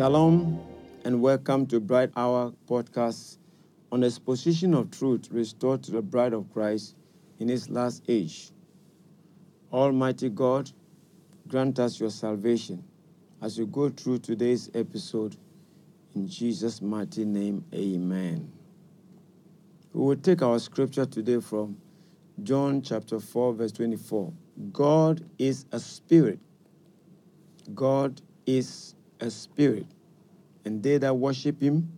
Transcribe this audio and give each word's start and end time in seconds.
Shalom 0.00 0.58
and 1.04 1.20
welcome 1.20 1.66
to 1.66 1.78
Bright 1.78 2.10
Hour 2.16 2.54
podcast 2.66 3.36
on 3.92 4.00
the 4.00 4.06
exposition 4.06 4.72
of 4.72 4.90
truth 4.90 5.28
restored 5.30 5.82
to 5.82 5.90
the 5.90 6.00
bride 6.00 6.32
of 6.32 6.50
Christ 6.54 6.96
in 7.38 7.48
his 7.48 7.68
last 7.68 8.04
age. 8.08 8.50
Almighty 9.70 10.30
God, 10.30 10.70
grant 11.48 11.78
us 11.78 12.00
your 12.00 12.08
salvation 12.08 12.82
as 13.42 13.58
we 13.58 13.66
go 13.66 13.90
through 13.90 14.20
today's 14.20 14.70
episode. 14.72 15.36
In 16.14 16.26
Jesus' 16.26 16.80
mighty 16.80 17.26
name, 17.26 17.62
amen. 17.74 18.50
We 19.92 20.00
will 20.00 20.16
take 20.16 20.40
our 20.40 20.58
scripture 20.60 21.04
today 21.04 21.40
from 21.40 21.76
John 22.42 22.80
chapter 22.80 23.20
4, 23.20 23.52
verse 23.52 23.72
24. 23.72 24.32
God 24.72 25.28
is 25.38 25.66
a 25.72 25.78
spirit. 25.78 26.38
God 27.74 28.22
is 28.46 28.94
a 29.20 29.30
spirit, 29.30 29.86
and 30.64 30.82
they 30.82 30.98
that 30.98 31.14
worship 31.14 31.60
him 31.62 31.92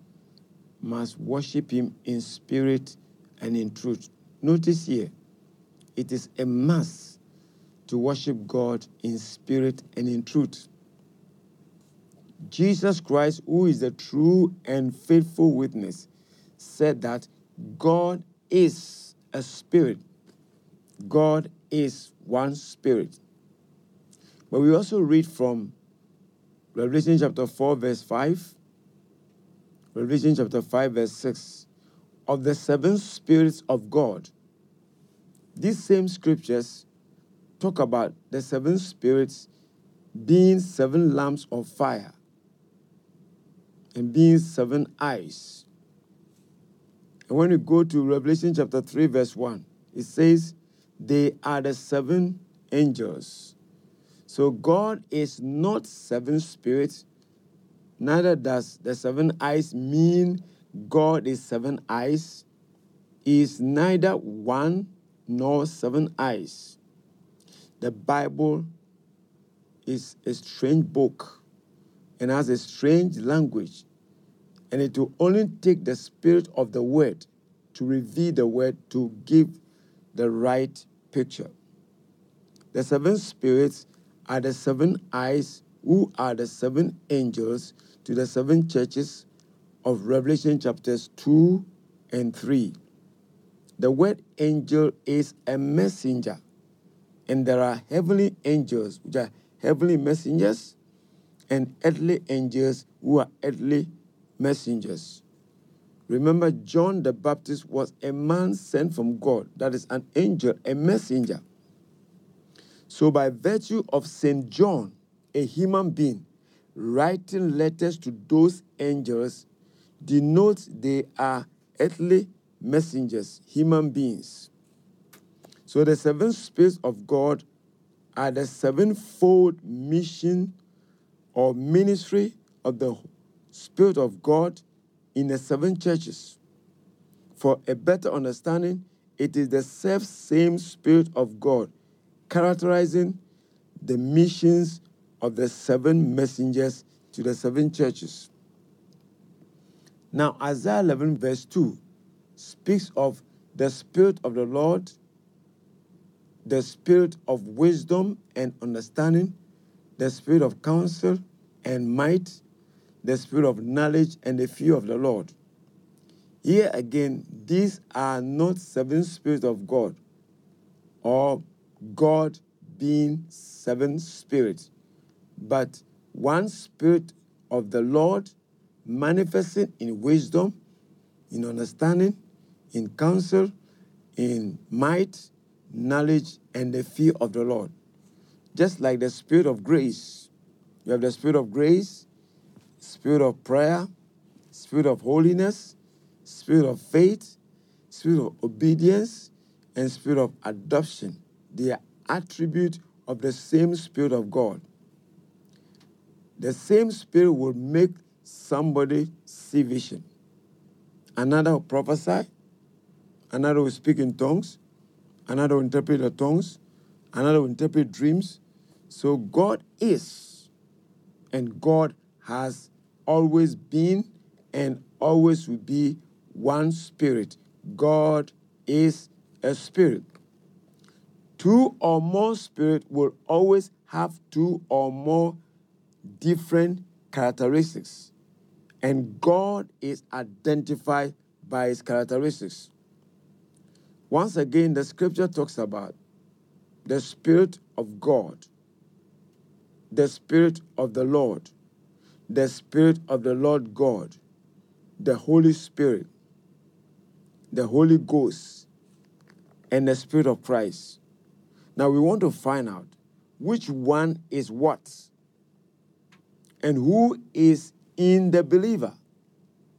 must 0.80 1.19
worship 1.19 1.71
him 1.71 1.95
in 2.05 2.21
spirit 2.21 2.97
and 3.41 3.57
in 3.57 3.73
truth. 3.73 4.09
Notice 4.41 4.87
here, 4.87 5.11
it 5.97 6.11
is 6.13 6.29
a 6.39 6.45
must 6.45 7.21
to 7.87 7.99
worship 7.99 8.47
God 8.47 8.87
in 9.03 9.19
spirit 9.19 9.83
and 9.97 10.09
in 10.09 10.23
truth. 10.23 10.69
Jesus 12.49 13.01
Christ, 13.01 13.43
who 13.47 13.66
is 13.66 13.80
the 13.80 13.91
true 13.91 14.55
and 14.65 14.95
faithful 14.95 15.55
witness, 15.55 16.09
said 16.57 17.02
that 17.02 17.29
God 17.79 18.23
is 18.51 19.15
a 19.33 19.43
spirit. 19.43 19.99
God 21.09 21.51
is 21.71 22.13
one 22.25 22.55
spirit. 22.55 23.19
But 24.51 24.61
we 24.61 24.74
also 24.74 25.01
read 25.01 25.27
from 25.27 25.73
Revelation 26.74 27.18
chapter 27.18 27.46
4, 27.46 27.76
verse 27.76 28.02
5, 28.02 28.54
Revelation 29.95 30.34
chapter 30.34 30.62
5, 30.62 30.92
verse 30.92 31.12
6, 31.12 31.66
of 32.26 32.45
the 32.45 32.54
seven 32.54 32.96
spirits 32.96 33.62
of 33.68 33.90
God. 33.90 34.30
These 35.54 35.84
same 35.84 36.09
scriptures 36.09 36.87
talk 37.59 37.78
about 37.78 38.15
the 38.30 38.40
seven 38.40 38.78
spirits 38.78 39.48
being 40.24 40.60
seven 40.60 41.15
lamps 41.15 41.46
of 41.52 41.68
fire 41.68 42.15
and 43.95 44.12
being 44.12 44.38
seven 44.38 44.87
eyes. 44.98 45.66
And 47.28 47.37
when 47.37 47.50
you 47.50 47.59
go 47.59 47.84
to 47.84 48.02
Revelation 48.02 48.54
chapter 48.54 48.80
3, 48.80 49.06
verse 49.06 49.37
1, 49.37 49.65
it 49.95 50.04
says, 50.04 50.54
They 50.98 51.34
are 51.43 51.60
the 51.60 51.74
seven 51.74 52.40
angels 52.73 53.56
so 54.33 54.51
God 54.51 55.05
is 55.11 55.43
not 55.43 55.87
seven 55.87 56.41
spirits, 56.41 57.05
neither 57.99 58.35
does 58.35 58.79
the 58.79 58.95
seven 58.95 59.37
eyes 59.43 59.74
mean 59.74 60.43
God 60.89 61.27
is 61.27 61.45
seven 61.45 61.80
eyes. 61.87 62.47
He 63.27 63.43
is 63.43 63.61
neither 63.61 64.16
one 64.16 64.89
nor 65.28 65.66
seven 65.66 66.15
eyes. 66.19 66.78
The 67.81 67.91
Bible 67.91 68.65
is 69.84 70.16
a 70.25 70.33
strange 70.33 70.87
book 70.87 71.43
and 72.19 72.31
has 72.31 72.49
a 72.49 72.56
strange 72.56 73.19
language, 73.19 73.84
and 74.71 74.81
it 74.81 74.97
will 74.97 75.12
only 75.21 75.47
take 75.61 75.84
the 75.84 75.94
spirit 75.94 76.49
of 76.56 76.72
the 76.72 76.83
word 76.83 77.27
to 77.75 77.84
reveal 77.84 78.33
the 78.33 78.47
word 78.47 78.78
to 78.93 79.12
give 79.27 79.50
the 80.15 80.31
right 80.31 80.83
picture. 81.11 81.50
The 82.72 82.83
seven 82.83 83.19
spirits 83.19 83.84
are 84.33 84.41
the 84.41 84.55
seven 84.55 84.97
eyes 85.12 85.62
who 85.84 86.11
are 86.16 86.34
the 86.34 86.47
seven 86.47 86.99
angels 87.11 87.75
to 88.03 88.15
the 88.15 88.27
seven 88.27 88.67
churches 88.67 89.27
of 89.84 90.06
Revelation 90.06 90.59
chapters 90.59 91.11
2 91.17 91.62
and 92.12 92.34
3. 92.34 92.73
The 93.79 93.91
word 93.91 94.23
angel 94.39 94.93
is 95.05 95.34
a 95.47 95.59
messenger, 95.59 96.39
and 97.29 97.45
there 97.45 97.62
are 97.62 97.83
heavenly 97.91 98.34
angels, 98.47 99.01
which 99.03 99.17
are 99.17 99.29
heavenly 99.61 99.99
messengers, 99.99 100.77
and 101.51 101.77
earthly 101.85 102.23
angels 102.31 102.87
who 103.03 103.19
are 103.19 103.29
earthly 103.45 103.87
messengers. 104.39 105.23
Remember, 106.09 106.51
John 106.51 107.03
the 107.03 107.12
Baptist 107.12 107.69
was 107.69 107.93
a 108.03 108.12
man 108.12 108.55
sent 108.55 108.95
from 108.95 109.19
God, 109.19 109.51
that 109.56 109.75
is, 109.75 109.87
an 109.91 110.06
angel, 110.17 110.55
a 110.65 110.75
messenger. 110.75 111.43
So, 112.93 113.11
by 113.11 113.31
virtue 113.31 113.83
of 113.91 114.07
St. 114.07 114.51
John, 114.51 114.93
a 115.35 115.47
human 115.47 115.93
being, 115.93 116.27
writing 116.75 117.57
letters 117.57 117.97
to 118.01 118.15
those 118.29 118.63
angels 118.79 119.47
denotes 120.05 120.69
they 120.71 121.05
are 121.19 121.47
earthly 121.81 122.29
messengers, 122.61 123.41
human 123.49 123.89
beings. 123.89 124.51
So, 125.65 125.85
the 125.85 125.97
seven 125.97 126.35
spirits 126.35 126.79
of 126.85 127.07
God 127.07 127.45
are 128.15 128.31
the 128.31 128.47
sevenfold 128.47 129.65
mission 129.65 130.53
or 131.33 131.55
ministry 131.55 132.35
of 132.63 132.79
the 132.79 132.95
Spirit 133.53 133.97
of 133.97 134.23
God 134.23 134.61
in 135.15 135.29
the 135.29 135.39
seven 135.39 135.79
churches. 135.79 136.37
For 137.37 137.59
a 137.67 137.75
better 137.75 138.13
understanding, 138.13 138.85
it 139.17 139.35
is 139.35 139.49
the 139.49 139.63
self 139.63 140.03
same 140.03 140.59
Spirit 140.59 141.09
of 141.17 141.41
God 141.41 141.73
characterizing 142.32 143.19
the 143.82 143.98
missions 143.98 144.81
of 145.20 145.37
the 145.37 145.47
seven 145.47 146.15
messengers 146.16 146.82
to 147.12 147.22
the 147.22 147.34
seven 147.34 147.70
churches. 147.70 148.31
Now, 150.12 150.38
Isaiah 150.41 150.81
11, 150.81 151.19
verse 151.19 151.44
2, 151.44 151.76
speaks 152.34 152.91
of 152.97 153.22
the 153.54 153.69
Spirit 153.69 154.19
of 154.25 154.34
the 154.34 154.44
Lord, 154.47 154.91
the 156.47 156.62
Spirit 156.62 157.16
of 157.28 157.47
wisdom 157.48 158.16
and 158.34 158.54
understanding, 158.62 159.34
the 159.99 160.09
Spirit 160.09 160.41
of 160.41 160.62
counsel 160.62 161.19
and 161.66 161.94
might, 161.94 162.41
the 163.04 163.19
Spirit 163.19 163.47
of 163.47 163.62
knowledge 163.62 164.16
and 164.22 164.38
the 164.38 164.49
fear 164.49 164.75
of 164.75 164.87
the 164.87 164.97
Lord. 164.97 165.31
Here 166.43 166.70
again, 166.72 167.26
these 167.44 167.82
are 167.94 168.22
not 168.22 168.56
seven 168.56 169.04
spirits 169.04 169.44
of 169.44 169.66
God 169.66 169.97
or 171.03 171.43
God 171.94 172.38
being 172.78 173.25
seven 173.28 173.98
spirits, 173.98 174.70
but 175.38 175.82
one 176.12 176.48
spirit 176.48 177.12
of 177.50 177.70
the 177.70 177.81
Lord 177.81 178.31
manifesting 178.84 179.72
in 179.78 180.00
wisdom, 180.00 180.54
in 181.31 181.44
understanding, 181.44 182.16
in 182.72 182.88
counsel, 182.91 183.53
in 184.16 184.59
might, 184.70 185.31
knowledge, 185.72 186.38
and 186.54 186.72
the 186.72 186.84
fear 186.84 187.12
of 187.20 187.32
the 187.32 187.43
Lord. 187.43 187.70
Just 188.54 188.81
like 188.81 189.00
the 189.00 189.10
spirit 189.10 189.47
of 189.47 189.64
grace, 189.64 190.28
you 190.84 190.93
have 190.93 191.00
the 191.00 191.12
spirit 191.12 191.37
of 191.37 191.50
grace, 191.50 192.06
spirit 192.78 193.22
of 193.22 193.43
prayer, 193.44 193.87
spirit 194.50 194.87
of 194.87 195.00
holiness, 195.00 195.76
spirit 196.25 196.66
of 196.66 196.81
faith, 196.81 197.37
spirit 197.88 198.20
of 198.20 198.34
obedience, 198.43 199.31
and 199.76 199.91
spirit 199.91 200.19
of 200.19 200.32
adoption. 200.43 201.22
They 201.55 201.73
are 201.73 201.81
attribute 202.09 202.79
of 203.07 203.21
the 203.21 203.33
same 203.33 203.75
Spirit 203.77 204.13
of 204.13 204.31
God. 204.31 204.61
The 206.39 206.53
same 206.53 206.91
Spirit 206.91 207.33
will 207.33 207.55
make 207.55 207.91
somebody 208.23 209.11
see 209.25 209.62
vision. 209.62 210.05
Another 211.17 211.53
will 211.53 211.61
prophesy, 211.61 212.29
another 213.31 213.61
will 213.62 213.71
speak 213.71 213.99
in 213.99 214.15
tongues, 214.15 214.59
another 215.29 215.57
will 215.57 215.62
interpret 215.62 216.01
the 216.01 216.11
tongues, 216.11 216.59
another 217.12 217.41
will 217.41 217.49
interpret 217.49 217.93
dreams. 217.93 218.41
So 218.88 219.17
God 219.17 219.62
is, 219.79 220.49
and 221.32 221.61
God 221.61 221.94
has 222.26 222.71
always 223.06 223.55
been 223.55 224.05
and 224.55 224.82
always 225.00 225.49
will 225.49 225.56
be 225.56 225.97
one 226.32 226.73
spirit. 226.73 227.37
God 227.76 228.32
is 228.67 229.09
a 229.43 229.55
spirit. 229.55 230.03
Two 231.43 231.75
or 231.81 232.00
more 232.00 232.37
spirit 232.37 232.85
will 232.89 233.17
always 233.27 233.73
have 233.87 234.21
two 234.31 234.62
or 234.69 234.93
more 234.93 235.37
different 236.21 236.85
characteristics. 237.11 238.12
And 238.81 239.21
God 239.21 239.69
is 239.81 240.05
identified 240.12 241.15
by 241.49 241.67
his 241.67 241.83
characteristics. 241.83 242.71
Once 244.09 244.37
again, 244.37 244.75
the 244.75 244.85
scripture 244.85 245.27
talks 245.27 245.59
about 245.59 245.97
the 246.87 247.00
Spirit 247.00 247.59
of 247.77 247.99
God, 247.99 248.47
the 249.91 250.06
Spirit 250.06 250.61
of 250.79 250.95
the 250.95 251.03
Lord, 251.03 251.50
the 252.31 252.47
Spirit 252.47 253.00
of 253.09 253.25
the 253.25 253.35
Lord 253.35 253.75
God, 253.75 254.15
the 255.00 255.17
Holy 255.17 255.55
Spirit, 255.55 256.06
the 257.53 257.67
Holy 257.67 257.99
Ghost, 257.99 258.69
and 259.73 259.88
the 259.88 259.97
Spirit 259.97 260.29
of 260.29 260.41
Christ. 260.45 261.00
Now 261.77 261.89
we 261.89 261.99
want 261.99 262.21
to 262.21 262.31
find 262.31 262.69
out 262.69 262.87
which 263.39 263.69
one 263.69 264.19
is 264.31 264.51
what 264.51 264.91
and 266.63 266.77
who 266.77 267.19
is 267.35 267.73
in 267.97 268.31
the 268.31 268.43
believer? 268.43 268.95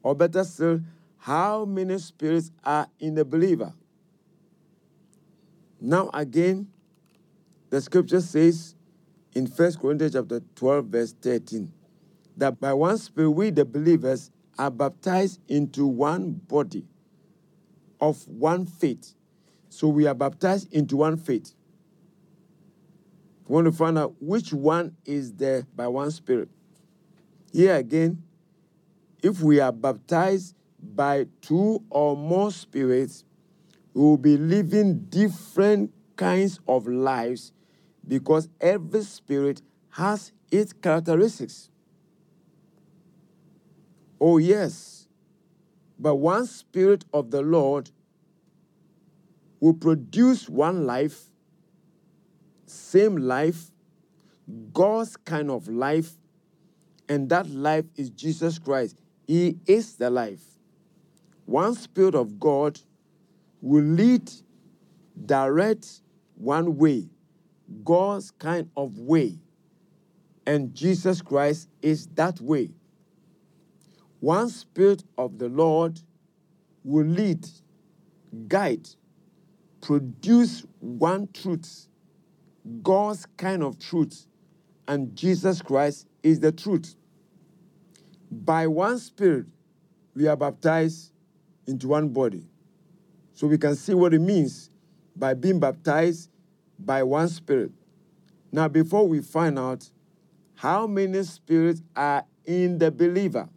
Or 0.02 0.16
better 0.16 0.44
still, 0.44 0.82
how 1.18 1.66
many 1.66 1.98
spirits 2.00 2.52
are 2.64 2.88
in 3.00 3.16
the 3.16 3.24
believer? 3.24 3.74
Now, 5.80 6.10
again, 6.14 6.68
the 7.70 7.82
scripture 7.82 8.22
says 8.22 8.76
in 9.34 9.48
1 9.48 9.74
Corinthians 9.76 10.14
chapter 10.14 10.42
12, 10.56 10.86
verse 10.86 11.14
13, 11.22 11.72
that 12.38 12.60
by 12.60 12.74
one 12.74 12.98
spirit 12.98 13.32
we, 13.32 13.50
the 13.50 13.66
believers, 13.66 14.32
are 14.58 14.72
baptized 14.72 15.40
into 15.48 15.88
one 15.88 16.34
body 16.34 16.86
of 18.00 18.28
one 18.28 18.66
faith. 18.66 19.14
So 19.70 19.88
we 19.88 20.06
are 20.06 20.14
baptized 20.14 20.72
into 20.74 20.98
one 20.98 21.18
faith. 21.18 21.54
We 23.48 23.56
want 23.56 23.66
to 23.66 23.72
find 23.72 23.98
out 23.98 24.16
which 24.20 24.54
one 24.54 24.96
is 25.06 25.34
there 25.34 25.68
by 25.76 25.88
one 25.88 26.12
spirit. 26.12 26.50
Here 27.52 27.76
again, 27.76 28.24
if 29.22 29.42
we 29.42 29.60
are 29.60 29.72
baptized 29.72 30.56
by 30.82 31.28
two 31.42 31.84
or 31.90 32.16
more 32.16 32.52
spirits, 32.52 33.24
we 33.94 34.02
will 34.02 34.18
be 34.18 34.38
living 34.38 35.06
different 35.10 35.94
kinds 36.16 36.60
of 36.68 36.88
lives 36.88 37.52
because 38.08 38.50
every 38.60 39.04
spirit 39.04 39.62
has 39.92 40.32
its 40.52 40.74
characteristics. 40.74 41.70
Oh, 44.20 44.38
yes. 44.38 45.08
But 46.00 46.16
one 46.16 46.46
spirit 46.46 47.06
of 47.14 47.32
the 47.32 47.42
Lord 47.42 47.92
will 49.60 49.74
produce 49.74 50.50
one 50.50 50.86
life, 50.86 51.30
same 52.74 53.18
life, 53.18 53.72
God's 54.74 55.16
kind 55.18 55.50
of 55.50 55.68
life, 55.68 56.12
and 57.08 57.30
that 57.30 57.50
life 57.50 57.86
is 57.96 58.10
Jesus 58.10 58.60
Christ. 58.60 58.96
He 59.28 59.58
is 59.66 59.96
the 59.96 60.10
life. 60.10 60.42
One 61.46 61.76
spirit 61.76 62.16
of 62.16 62.40
God 62.40 62.80
will 63.62 63.84
lead, 63.84 64.32
direct 65.26 66.02
one 66.36 66.78
way, 66.78 67.10
God's 67.84 68.32
kind 68.32 68.70
of 68.76 69.00
way. 69.00 69.40
And 70.46 70.74
Jesus 70.74 71.22
Christ 71.22 71.70
is 71.82 72.08
that 72.16 72.42
way. 72.42 72.72
One 74.20 74.50
Spirit 74.50 75.04
of 75.18 75.38
the 75.38 75.50
Lord 75.50 76.00
will 76.84 77.06
lead, 77.06 77.46
guide, 78.48 78.88
produce 79.82 80.66
one 80.80 81.28
truth, 81.34 81.88
God's 82.82 83.26
kind 83.38 83.64
of 83.64 83.80
truth, 83.80 84.28
and 84.88 85.16
Jesus 85.16 85.62
Christ 85.62 86.08
is 86.22 86.40
the 86.40 86.52
truth. 86.52 86.96
By 88.32 88.68
one 88.68 89.00
Spirit, 89.00 89.46
we 90.16 90.28
are 90.28 90.38
baptized 90.38 91.12
into 91.68 91.88
one 91.88 92.10
body. 92.10 92.46
So 93.34 93.48
we 93.48 93.58
can 93.58 93.76
see 93.76 93.94
what 93.94 94.14
it 94.14 94.20
means 94.20 94.70
by 95.16 95.34
being 95.34 95.60
baptized 95.60 96.30
by 96.80 97.04
one 97.04 97.28
Spirit. 97.28 97.72
Now, 98.52 98.68
before 98.68 99.08
we 99.08 99.22
find 99.22 99.58
out 99.58 99.90
how 100.56 100.88
many 100.88 101.24
spirits 101.24 101.82
are 101.96 102.24
in 102.46 102.78
the 102.78 102.92
believer, 102.92 103.50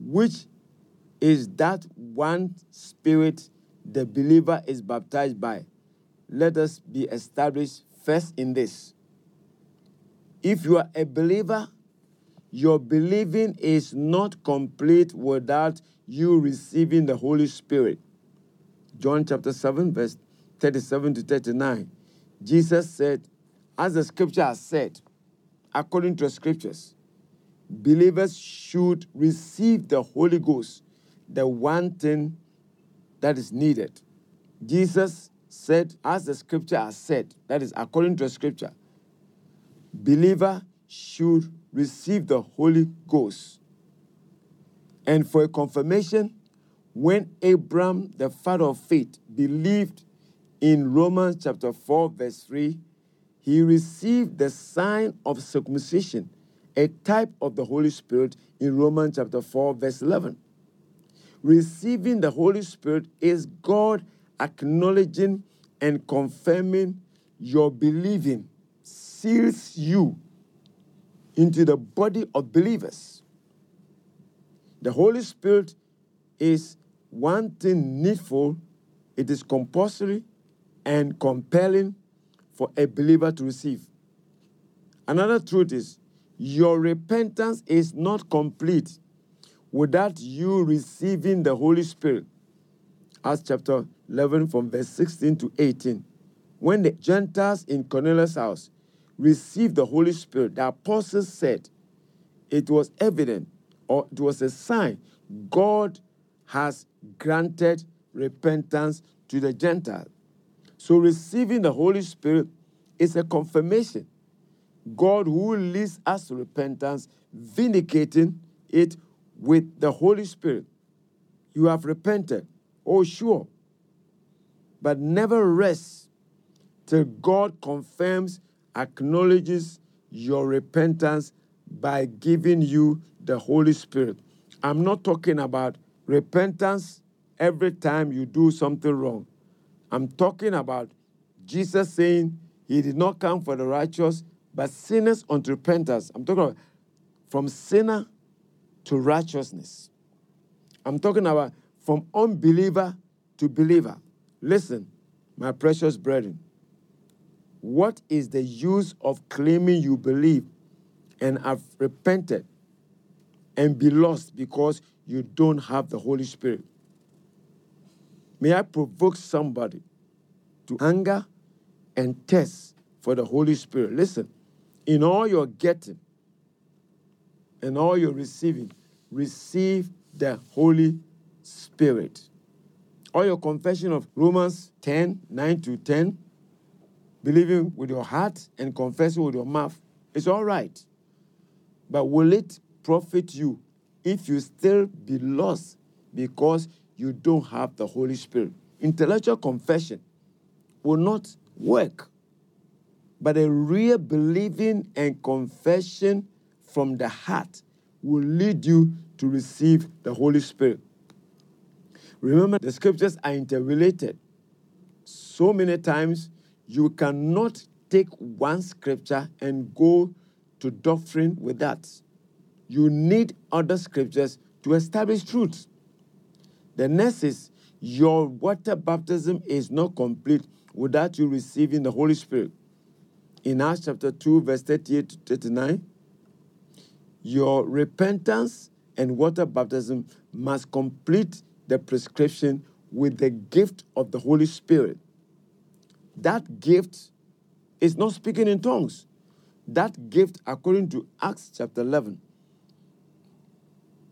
which 0.00 0.46
is 1.20 1.48
that 1.50 1.86
one 1.94 2.54
spirit 2.70 3.48
the 3.84 4.04
believer 4.04 4.60
is 4.66 4.82
baptized 4.82 5.40
by, 5.40 5.64
let 6.32 6.56
us 6.56 6.78
be 6.78 7.04
established 7.04 7.84
first 8.04 8.32
in 8.38 8.54
this. 8.54 8.94
If 10.42 10.64
you 10.64 10.78
are 10.78 10.88
a 10.94 11.04
believer, 11.04 11.68
your 12.50 12.78
believing 12.78 13.54
is 13.58 13.94
not 13.94 14.42
complete 14.42 15.12
without 15.14 15.80
you 16.06 16.38
receiving 16.38 17.06
the 17.06 17.16
Holy 17.16 17.46
Spirit. 17.46 17.98
John 18.98 19.24
chapter 19.24 19.52
7, 19.52 19.92
verse 19.92 20.16
37 20.58 21.14
to 21.14 21.22
39. 21.22 21.90
Jesus 22.42 22.90
said, 22.90 23.28
as 23.78 23.94
the 23.94 24.04
scripture 24.04 24.44
has 24.44 24.60
said, 24.60 25.00
according 25.74 26.16
to 26.16 26.24
the 26.24 26.30
scriptures, 26.30 26.94
believers 27.68 28.36
should 28.36 29.06
receive 29.14 29.88
the 29.88 30.02
Holy 30.02 30.38
Ghost, 30.38 30.82
the 31.28 31.46
one 31.46 31.92
thing 31.92 32.36
that 33.20 33.38
is 33.38 33.52
needed. 33.52 34.00
Jesus 34.64 35.30
said, 35.52 35.94
as 36.02 36.24
the 36.24 36.34
scripture 36.34 36.78
has 36.78 36.96
said, 36.96 37.34
that 37.46 37.62
is 37.62 37.74
according 37.76 38.16
to 38.16 38.24
the 38.24 38.30
scripture, 38.30 38.72
believer 39.92 40.62
should 40.86 41.52
receive 41.72 42.26
the 42.26 42.40
Holy 42.40 42.88
Ghost. 43.06 43.60
And 45.06 45.28
for 45.28 45.44
a 45.44 45.48
confirmation, 45.48 46.34
when 46.94 47.36
Abraham, 47.42 48.12
the 48.16 48.30
father 48.30 48.64
of 48.64 48.78
faith, 48.80 49.18
believed 49.34 50.04
in 50.60 50.92
Romans 50.92 51.42
chapter 51.42 51.72
4, 51.72 52.10
verse 52.10 52.44
3, 52.44 52.78
he 53.40 53.60
received 53.60 54.38
the 54.38 54.48
sign 54.48 55.18
of 55.26 55.42
circumcision, 55.42 56.30
a 56.76 56.88
type 56.88 57.30
of 57.42 57.56
the 57.56 57.64
Holy 57.64 57.90
Spirit 57.90 58.36
in 58.58 58.76
Romans 58.76 59.16
chapter 59.16 59.42
4, 59.42 59.74
verse 59.74 60.00
11. 60.00 60.38
Receiving 61.42 62.20
the 62.20 62.30
Holy 62.30 62.62
Spirit 62.62 63.06
is 63.20 63.46
God 63.46 64.06
acknowledging 64.42 65.44
and 65.80 66.06
confirming 66.06 67.00
your 67.38 67.70
believing, 67.70 68.48
seals 68.82 69.76
you 69.76 70.18
into 71.36 71.64
the 71.64 71.76
body 71.76 72.26
of 72.34 72.52
believers. 72.52 73.22
The 74.82 74.92
Holy 74.92 75.22
Spirit 75.22 75.74
is 76.38 76.76
one 77.10 77.50
thing 77.50 78.02
needful, 78.02 78.56
it 79.16 79.30
is 79.30 79.42
compulsory 79.42 80.24
and 80.84 81.18
compelling 81.20 81.94
for 82.52 82.70
a 82.76 82.86
believer 82.86 83.30
to 83.30 83.44
receive. 83.44 83.86
Another 85.06 85.38
truth 85.38 85.72
is 85.72 85.98
your 86.38 86.80
repentance 86.80 87.62
is 87.66 87.94
not 87.94 88.28
complete 88.28 88.98
without 89.70 90.18
you 90.20 90.64
receiving 90.64 91.42
the 91.42 91.54
Holy 91.54 91.82
Spirit. 91.82 92.24
Acts 93.24 93.42
chapter 93.46 93.86
11, 94.08 94.48
from 94.48 94.70
verse 94.70 94.88
16 94.88 95.36
to 95.36 95.52
18. 95.58 96.04
When 96.58 96.82
the 96.82 96.92
Gentiles 96.92 97.64
in 97.64 97.84
Cornelius' 97.84 98.34
house 98.34 98.70
received 99.18 99.76
the 99.76 99.86
Holy 99.86 100.12
Spirit, 100.12 100.56
the 100.56 100.68
apostles 100.68 101.32
said 101.32 101.68
it 102.50 102.68
was 102.68 102.90
evident 102.98 103.48
or 103.88 104.06
it 104.10 104.20
was 104.20 104.42
a 104.42 104.50
sign 104.50 104.98
God 105.50 106.00
has 106.46 106.86
granted 107.18 107.84
repentance 108.12 109.02
to 109.28 109.40
the 109.40 109.52
Gentiles. 109.52 110.08
So 110.76 110.98
receiving 110.98 111.62
the 111.62 111.72
Holy 111.72 112.02
Spirit 112.02 112.48
is 112.98 113.16
a 113.16 113.24
confirmation. 113.24 114.06
God 114.96 115.26
who 115.26 115.56
leads 115.56 116.00
us 116.04 116.28
to 116.28 116.34
repentance, 116.34 117.08
vindicating 117.32 118.40
it 118.68 118.96
with 119.38 119.80
the 119.80 119.92
Holy 119.92 120.24
Spirit. 120.24 120.64
You 121.54 121.66
have 121.66 121.84
repented. 121.84 122.46
Oh, 122.84 123.04
sure. 123.04 123.46
But 124.80 124.98
never 124.98 125.52
rest 125.52 126.08
till 126.86 127.04
God 127.04 127.60
confirms, 127.62 128.40
acknowledges 128.76 129.80
your 130.10 130.46
repentance 130.46 131.32
by 131.70 132.06
giving 132.06 132.60
you 132.60 133.00
the 133.20 133.38
Holy 133.38 133.72
Spirit. 133.72 134.18
I'm 134.62 134.82
not 134.82 135.04
talking 135.04 135.38
about 135.38 135.76
repentance 136.06 137.00
every 137.38 137.72
time 137.72 138.12
you 138.12 138.26
do 138.26 138.50
something 138.50 138.92
wrong. 138.92 139.26
I'm 139.90 140.08
talking 140.08 140.54
about 140.54 140.90
Jesus 141.44 141.92
saying 141.92 142.38
he 142.66 142.82
did 142.82 142.96
not 142.96 143.18
come 143.18 143.40
for 143.40 143.56
the 143.56 143.66
righteous, 143.66 144.22
but 144.54 144.70
sinners 144.70 145.24
unto 145.28 145.52
repentance. 145.52 146.10
I'm 146.14 146.24
talking 146.24 146.44
about 146.44 146.56
from 147.30 147.48
sinner 147.48 148.06
to 148.84 148.96
righteousness. 148.96 149.90
I'm 150.84 150.98
talking 150.98 151.26
about 151.26 151.52
from 151.84 152.06
unbeliever 152.14 152.96
to 153.38 153.48
believer. 153.48 153.96
Listen, 154.40 154.86
my 155.36 155.52
precious 155.52 155.96
brethren, 155.96 156.38
what 157.60 158.00
is 158.08 158.30
the 158.30 158.42
use 158.42 158.94
of 159.00 159.28
claiming 159.28 159.82
you 159.82 159.96
believe 159.96 160.46
and 161.20 161.38
have 161.38 161.62
repented 161.78 162.46
and 163.56 163.78
be 163.78 163.90
lost 163.90 164.34
because 164.34 164.82
you 165.06 165.22
don't 165.22 165.58
have 165.58 165.88
the 165.88 165.98
Holy 165.98 166.24
Spirit? 166.24 166.64
May 168.40 168.52
I 168.54 168.62
provoke 168.62 169.16
somebody 169.16 169.82
to 170.66 170.76
anger 170.80 171.24
and 171.96 172.26
test 172.26 172.74
for 173.00 173.14
the 173.14 173.24
Holy 173.24 173.54
Spirit? 173.54 173.92
Listen, 173.92 174.28
in 174.86 175.04
all 175.04 175.26
you're 175.26 175.46
getting 175.46 175.98
and 177.62 177.78
all 177.78 177.96
you're 177.96 178.12
receiving, 178.12 178.72
receive 179.12 179.90
the 180.14 180.40
Holy 180.50 180.98
Spirit. 181.52 182.28
All 183.14 183.24
your 183.24 183.38
confession 183.38 183.92
of 183.92 184.08
Romans 184.14 184.72
10 184.80 185.20
9 185.28 185.60
to 185.62 185.76
10, 185.76 186.18
believing 187.22 187.72
with 187.76 187.90
your 187.90 188.04
heart 188.04 188.48
and 188.58 188.74
confessing 188.74 189.22
with 189.22 189.34
your 189.34 189.46
mouth, 189.46 189.78
is 190.14 190.26
all 190.26 190.44
right. 190.44 190.84
But 191.90 192.06
will 192.06 192.32
it 192.32 192.58
profit 192.82 193.34
you 193.34 193.60
if 194.04 194.28
you 194.28 194.40
still 194.40 194.86
be 194.86 195.18
lost 195.18 195.78
because 196.14 196.68
you 196.96 197.12
don't 197.12 197.46
have 197.48 197.76
the 197.76 197.86
Holy 197.86 198.14
Spirit. 198.14 198.52
Intellectual 198.80 199.36
confession 199.36 200.00
will 200.82 200.96
not 200.96 201.28
work, 201.56 202.08
but 203.20 203.36
a 203.36 203.48
real 203.48 203.98
believing 203.98 204.90
and 204.96 205.22
confession 205.22 206.26
from 206.60 206.96
the 206.96 207.08
heart 207.08 207.62
will 208.02 208.24
lead 208.24 208.64
you 208.64 208.92
to 209.18 209.28
receive 209.28 209.86
the 210.02 210.12
Holy 210.12 210.40
Spirit. 210.40 210.80
Remember, 212.22 212.58
the 212.60 212.70
scriptures 212.70 213.18
are 213.24 213.32
interrelated. 213.34 214.16
So 215.04 215.52
many 215.52 215.76
times 215.76 216.30
you 216.68 216.90
cannot 216.90 217.66
take 217.90 218.08
one 218.18 218.62
scripture 218.62 219.28
and 219.40 219.74
go 219.74 220.14
to 220.60 220.70
doctrine 220.70 221.36
with 221.40 221.58
that. 221.58 221.88
You 222.68 222.88
need 222.88 223.36
other 223.50 223.76
scriptures 223.76 224.38
to 224.62 224.74
establish 224.74 225.24
truth. 225.24 225.66
The 226.76 226.88
next 226.88 227.24
is 227.24 227.50
your 227.80 228.28
water 228.28 228.76
baptism 228.76 229.42
is 229.44 229.72
not 229.72 229.96
complete 229.96 230.46
without 230.72 231.18
you 231.18 231.26
receiving 231.26 231.82
the 231.82 231.90
Holy 231.90 232.14
Spirit. 232.14 232.52
In 233.42 233.60
Acts 233.60 233.86
chapter 233.86 234.12
2, 234.12 234.42
verse 234.42 234.62
38 234.62 235.08
to 235.08 235.16
39, 235.26 235.84
your 237.22 237.68
repentance 237.68 238.70
and 238.96 239.16
water 239.16 239.44
baptism 239.44 240.06
must 240.32 240.70
complete 240.70 241.42
the 241.68 241.78
prescription 241.78 242.64
with 242.90 243.18
the 243.18 243.30
gift 243.30 243.84
of 243.96 244.10
the 244.10 244.18
Holy 244.18 244.46
Spirit. 244.46 244.98
That 246.16 246.60
gift 246.60 247.10
is 247.80 247.96
not 247.96 248.12
speaking 248.12 248.48
in 248.48 248.60
tongues. 248.60 249.06
That 249.66 250.10
gift, 250.10 250.38
according 250.46 250.90
to 250.90 251.06
Acts 251.20 251.50
chapter 251.56 251.80
11, 251.80 252.20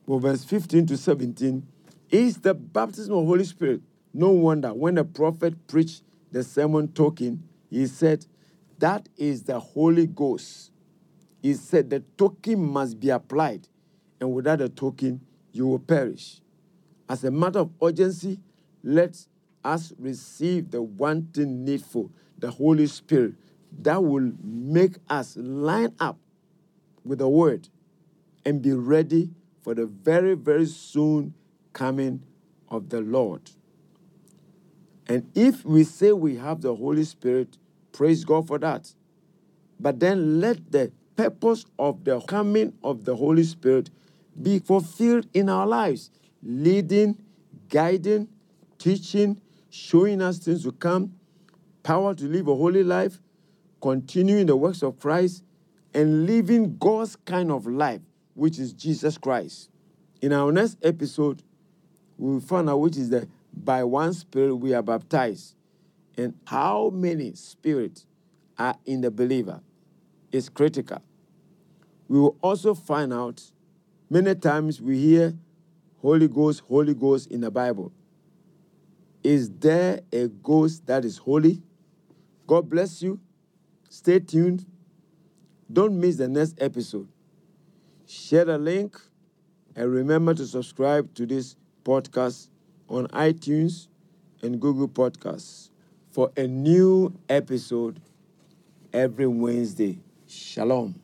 verse 0.07 0.45
15 0.45 0.87
to 0.87 0.97
17, 0.97 1.67
is 2.11 2.39
the 2.39 2.55
baptism 2.55 3.15
of 3.15 3.27
Holy 3.27 3.45
Spirit. 3.45 3.83
No 4.13 4.31
wonder 4.31 4.75
when 4.75 4.97
the 4.97 5.05
prophet 5.05 5.67
preached 5.67 6.03
the 6.33 6.43
sermon 6.43 6.89
Token, 6.89 7.43
he 7.69 7.87
said, 7.87 8.27
That 8.79 9.09
is 9.17 9.45
the 9.45 9.59
Holy 9.61 10.07
Ghost. 10.07 10.73
He 11.43 11.55
said 11.55 11.91
the 11.91 12.01
token 12.19 12.65
must 12.65 13.01
be 13.01 13.11
applied, 13.11 13.69
and 14.21 14.33
without 14.33 14.59
the 14.59 14.69
token, 14.69 15.21
you 15.53 15.67
will 15.67 15.79
perish. 15.79 16.41
As 17.11 17.25
a 17.25 17.31
matter 17.33 17.59
of 17.59 17.73
urgency, 17.83 18.39
let 18.85 19.27
us 19.65 19.93
receive 19.99 20.71
the 20.71 20.81
one 20.81 21.27
thing 21.35 21.65
needful, 21.65 22.13
the 22.39 22.53
Holy 22.53 22.87
Spirit, 22.87 23.35
that 23.81 24.05
will 24.05 24.31
make 24.41 24.95
us 25.09 25.37
line 25.37 25.93
up 25.99 26.19
with 27.05 27.19
the 27.19 27.29
Word 27.29 27.69
and 28.45 28.63
be 28.63 28.73
ready 28.73 29.29
for 29.61 29.75
the 29.75 29.87
very, 29.87 30.35
very 30.35 30.67
soon 30.67 31.35
coming 31.73 32.23
of 32.69 32.91
the 32.91 33.01
Lord. 33.01 33.51
And 35.09 35.29
if 35.35 35.65
we 35.65 35.83
say 35.83 36.13
we 36.13 36.37
have 36.37 36.61
the 36.61 36.77
Holy 36.77 37.03
Spirit, 37.03 37.59
praise 37.91 38.25
God 38.25 38.47
for 38.47 38.59
that. 38.59 38.95
But 39.81 39.99
then 39.99 40.41
let 40.41 40.71
the 40.71 40.93
purpose 41.17 41.67
of 41.77 42.05
the 42.05 42.21
coming 42.21 42.75
of 42.85 43.05
the 43.05 43.17
Holy 43.17 43.43
Spirit 43.43 43.91
be 44.41 44.61
fulfilled 44.61 45.27
in 45.35 45.49
our 45.49 45.67
lives, 45.67 46.13
leading, 46.43 47.17
guiding, 47.69 48.29
teaching, 48.79 49.41
showing 49.69 50.21
us 50.23 50.39
things 50.39 50.63
to 50.65 50.73
come, 50.73 51.13
power 51.83 52.15
to 52.15 52.25
live 52.25 52.49
a 52.49 52.55
holy 52.55 52.85
life, 52.85 53.21
continuing 53.81 54.47
the 54.47 54.57
works 54.57 54.83
of 54.83 54.99
Christ, 54.99 55.45
and 55.95 56.27
living 56.27 56.77
God's 56.79 57.17
kind 57.17 57.51
of 57.51 57.67
life, 57.67 58.01
which 58.35 58.59
is 58.59 58.73
Jesus 58.73 59.19
Christ. 59.19 59.71
In 60.21 60.33
our 60.33 60.53
next 60.53 60.79
episode, 60.83 61.43
we 62.19 62.33
will 62.33 62.41
find 62.41 62.69
out 62.69 62.81
which 62.81 62.97
is 62.97 63.11
the 63.11 63.29
by 63.53 63.83
one 63.83 64.13
spirit 64.13 64.55
we 64.55 64.75
are 64.75 64.83
baptized 64.83 65.55
and 66.17 66.35
how 66.47 66.91
many 66.91 67.35
spirits 67.35 68.07
are 68.59 68.77
in 68.87 69.01
the 69.01 69.11
believer 69.11 69.61
is 70.31 70.49
critical. 70.49 71.03
We 72.09 72.21
will 72.21 72.37
also 72.43 72.75
find 72.75 73.13
out 73.13 73.43
many 74.09 74.35
times 74.35 74.81
we 74.81 74.99
hear 74.99 75.35
Holy 76.01 76.29
Ghost, 76.29 76.63
Holy 76.69 76.95
Ghost 76.95 77.31
in 77.31 77.41
the 77.43 77.51
Bible. 77.51 77.93
Is 79.23 79.51
there 79.51 80.01
a 80.13 80.29
ghost 80.29 80.87
that 80.87 81.05
is 81.05 81.19
holy? 81.19 81.63
God 82.47 82.71
bless 82.71 83.03
you. 83.03 83.21
Stay 83.91 84.19
tuned. 84.21 84.65
Don't 85.71 86.01
miss 86.01 86.17
the 86.17 86.29
next 86.29 86.61
episode. 86.61 87.09
Share 88.07 88.45
the 88.47 88.59
link 88.59 88.99
and 89.77 89.93
remember 89.93 90.35
to 90.35 90.47
subscribe 90.47 91.15
to 91.15 91.27
this 91.27 91.57
podcast 91.85 92.49
on 92.89 93.07
iTunes 93.09 93.89
and 94.43 94.61
Google 94.61 94.89
Podcasts 94.89 95.71
for 96.11 96.33
a 96.37 96.47
new 96.47 97.13
episode 97.29 98.01
every 98.93 99.27
Wednesday. 99.27 99.99
Shalom. 100.27 101.00